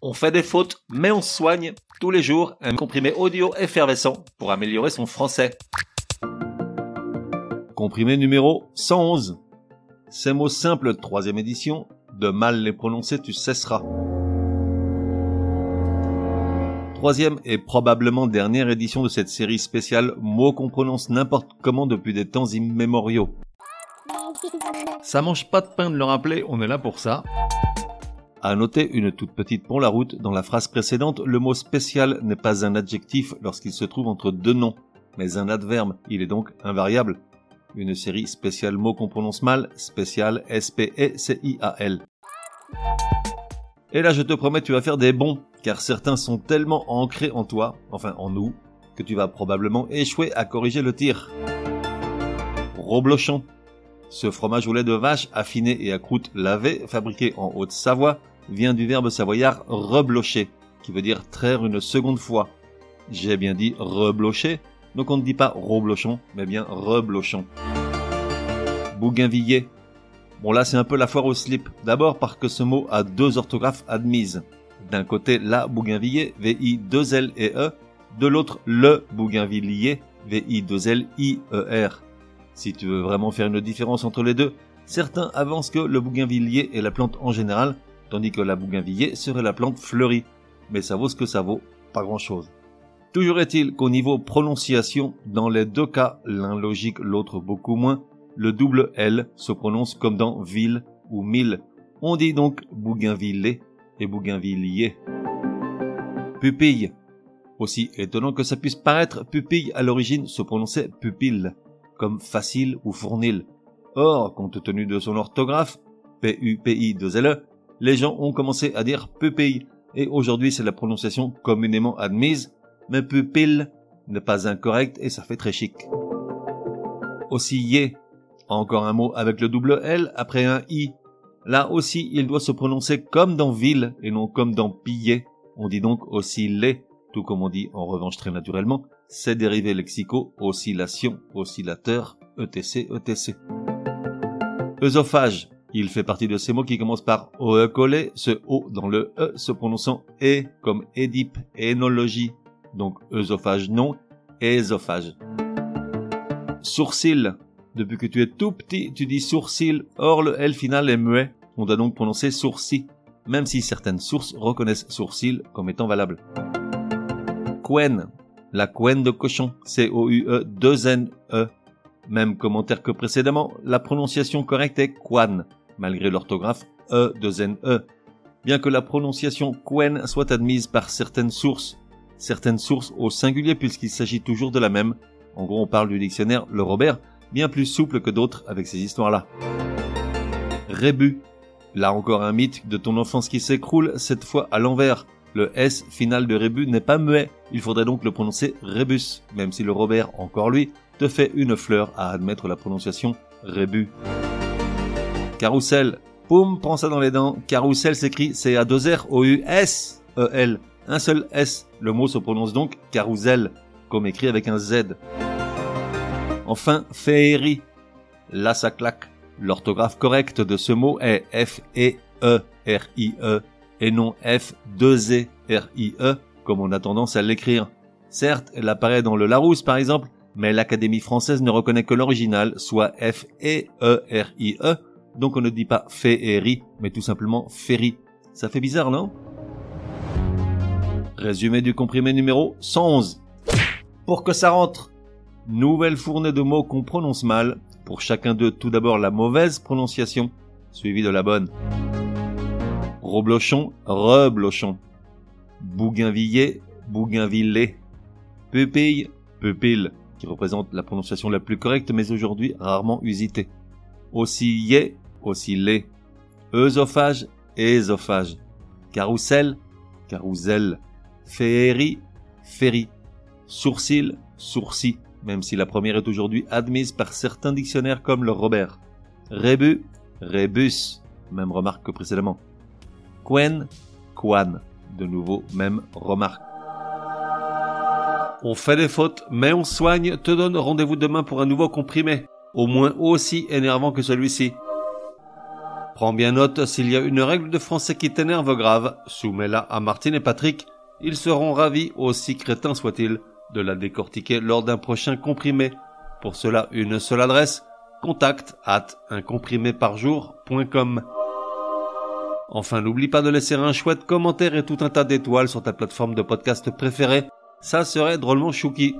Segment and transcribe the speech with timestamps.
[0.00, 4.52] On fait des fautes, mais on soigne tous les jours un comprimé audio effervescent pour
[4.52, 5.58] améliorer son français.
[7.74, 9.40] Comprimé numéro 111.
[10.08, 13.82] Ces mots simples, troisième édition, de mal les prononcer tu cesseras.
[16.94, 22.14] Troisième et probablement dernière édition de cette série spéciale mots qu'on prononce n'importe comment depuis
[22.14, 23.30] des temps immémoriaux.
[25.02, 27.24] Ça mange pas de pain de le rappeler, on est là pour ça.
[28.40, 32.20] À noter une toute petite pour la route, dans la phrase précédente, le mot spécial
[32.22, 34.76] n'est pas un adjectif lorsqu'il se trouve entre deux noms,
[35.16, 37.18] mais un adverbe, il est donc invariable.
[37.74, 42.00] Une série spéciale mots qu'on prononce mal, spécial S-P-E-C-I-A-L.
[43.92, 47.32] Et là je te promets tu vas faire des bons, car certains sont tellement ancrés
[47.32, 48.54] en toi, enfin en nous,
[48.94, 51.28] que tu vas probablement échouer à corriger le tir.
[52.76, 53.42] Roblochon.
[54.10, 58.72] Ce fromage au lait de vache affiné et à croûte lavée, fabriqué en Haute-Savoie, vient
[58.72, 60.48] du verbe savoyard reblocher,
[60.82, 62.48] qui veut dire traire une seconde fois.
[63.10, 64.60] J'ai bien dit reblocher,
[64.94, 67.44] donc on ne dit pas roblochon, mais bien reblochon.
[68.98, 69.68] Bougainvillier.
[70.42, 71.68] Bon là c'est un peu la foire au slip.
[71.84, 74.42] D'abord parce que ce mot a deux orthographes admises.
[74.90, 77.70] D'un côté la Bougainvillier, VI 2 L et E,
[78.18, 82.02] de l'autre le Bougainvillier, VI 2 L I E R.
[82.58, 84.52] Si tu veux vraiment faire une différence entre les deux,
[84.84, 87.76] certains avancent que le bougainvillier est la plante en général,
[88.10, 90.24] tandis que la bougainvillier serait la plante fleurie.
[90.72, 91.60] Mais ça vaut ce que ça vaut,
[91.92, 92.50] pas grand chose.
[93.12, 98.02] Toujours est-il qu'au niveau prononciation, dans les deux cas, l'un logique, l'autre beaucoup moins,
[98.34, 101.60] le double L se prononce comme dans ville ou mille.
[102.02, 103.60] On dit donc bougainvillé
[104.00, 104.96] et bougainvillier.
[106.40, 106.90] Pupille.
[107.60, 111.52] Aussi étonnant que ça puisse paraître, pupille à l'origine se prononçait pupille
[111.98, 113.44] comme facile ou fournil.
[113.94, 115.78] Or, compte tenu de son orthographe,
[116.20, 117.42] P-U-P-I-2-L-E,
[117.80, 122.54] les gens ont commencé à dire pupille, et aujourd'hui c'est la prononciation communément admise,
[122.88, 123.68] mais pupille
[124.08, 125.74] n'est pas incorrect et ça fait très chic.
[127.30, 127.96] Aussi yé,
[128.48, 130.92] encore un mot avec le double L après un I.
[131.44, 135.26] Là aussi, il doit se prononcer comme dans ville et non comme dans piller.
[135.56, 139.74] On dit donc aussi les, tout comme on dit en revanche très naturellement ces dérivés
[139.74, 143.34] lexicaux oscillation, oscillateur, ETC, ETC.
[144.82, 145.48] Œsophage.
[145.74, 149.12] Il fait partie de ces mots qui commencent par OE collé, ce O dans le
[149.18, 152.32] E se prononçant E comme Édipe, énologie.
[152.74, 153.96] Donc œsophage non,
[154.40, 155.16] ésophage.
[156.62, 157.34] Sourcil.
[157.74, 161.32] Depuis que tu es tout petit, tu dis sourcil, or le L final est muet.
[161.56, 162.86] On doit donc prononcer sourcil,
[163.26, 166.18] même si certaines sources reconnaissent sourcil comme étant valable.
[167.62, 168.08] Quen.
[168.52, 171.48] La couenne de cochon, C-O-U-E 2-N-E.
[172.08, 175.44] Même commentaire que précédemment, la prononciation correcte est quan,
[175.76, 177.84] malgré l'orthographe E 2-N-E.
[178.44, 181.78] Bien que la prononciation quen soit admise par certaines sources,
[182.16, 184.94] certaines sources au singulier puisqu'il s'agit toujours de la même.
[185.36, 186.98] En gros, on parle du dictionnaire Le Robert,
[187.32, 189.26] bien plus souple que d'autres avec ces histoires-là.
[190.70, 191.20] Rébut.
[191.74, 195.06] Là encore un mythe de ton enfance qui s'écroule, cette fois à l'envers.
[195.34, 199.52] Le S final de rébus n'est pas muet, il faudrait donc le prononcer rébus, même
[199.52, 203.88] si le Robert, encore lui, te fait une fleur à admettre la prononciation rébus.
[205.38, 205.98] Carrousel.
[206.26, 207.38] Poum, prends ça dans les dents.
[207.46, 209.00] Carrousel s'écrit C-A-2-R-O-U-S-E-L.
[210.86, 211.66] Un seul S.
[211.80, 213.50] Le mot se prononce donc carousel,
[213.88, 214.96] comme écrit avec un Z.
[216.46, 217.62] Enfin, féerie.
[218.30, 219.10] Là, ça claque.
[219.40, 222.02] L'orthographe correcte de ce mot est F-E-E-R-I-E
[223.80, 227.70] et non F-2-E-R-I-E comme on a tendance à l'écrire.
[228.08, 232.54] Certes, elle apparaît dans le Larousse par exemple, mais l'Académie française ne reconnaît que l'original,
[232.56, 234.76] soit F-E-E-R-I-E,
[235.16, 237.98] donc on ne dit pas féerie, mais tout simplement ferry.
[238.32, 239.10] Ça fait bizarre, non?
[241.18, 243.20] Résumé du comprimé numéro 111.
[244.06, 244.92] Pour que ça rentre,
[245.48, 250.30] nouvelle fournée de mots qu'on prononce mal, pour chacun d'eux tout d'abord la mauvaise prononciation,
[250.70, 251.50] suivie de la bonne.
[253.08, 254.76] Roblochon, reblochon.
[255.62, 257.76] Bougainvillier, bougainvillé.
[258.50, 259.08] Pupille,
[259.40, 263.48] pupille, qui représente la prononciation la plus correcte mais aujourd'hui rarement usitée.
[264.12, 265.86] Oscillé, oscillé.
[266.54, 267.26] Œsophage,
[267.56, 268.36] ésophage.
[268.92, 269.56] Carrousel,
[270.08, 270.78] carrousel.
[271.24, 271.98] Féerie,
[272.42, 272.88] féerie.
[273.46, 278.78] Sourcil, sourcil, même si la première est aujourd'hui admise par certains dictionnaires comme le Robert.
[279.30, 279.82] Rébus,
[280.20, 281.00] rébus,
[281.32, 282.38] même remarque que précédemment.
[283.28, 283.68] Quen,
[284.14, 284.60] Quan.
[284.96, 286.40] De nouveau, même remarque.
[288.42, 290.16] On fait des fautes, mais on soigne.
[290.16, 292.24] Te donne rendez-vous demain pour un nouveau comprimé.
[292.54, 294.54] Au moins aussi énervant que celui-ci.
[295.94, 299.80] Prends bien note, s'il y a une règle de français qui t'énerve grave, soumets-la à
[299.80, 300.66] Martine et Patrick.
[301.00, 303.18] Ils seront ravis, aussi crétins soient-ils,
[303.52, 305.72] de la décortiquer lors d'un prochain comprimé.
[306.22, 307.64] Pour cela, une seule adresse,
[308.00, 311.02] contact at uncompriméparjour.com.
[312.50, 315.72] Enfin, n'oublie pas de laisser un chouette commentaire et tout un tas d'étoiles sur ta
[315.72, 317.28] plateforme de podcast préférée.
[317.60, 318.96] Ça serait drôlement chouki.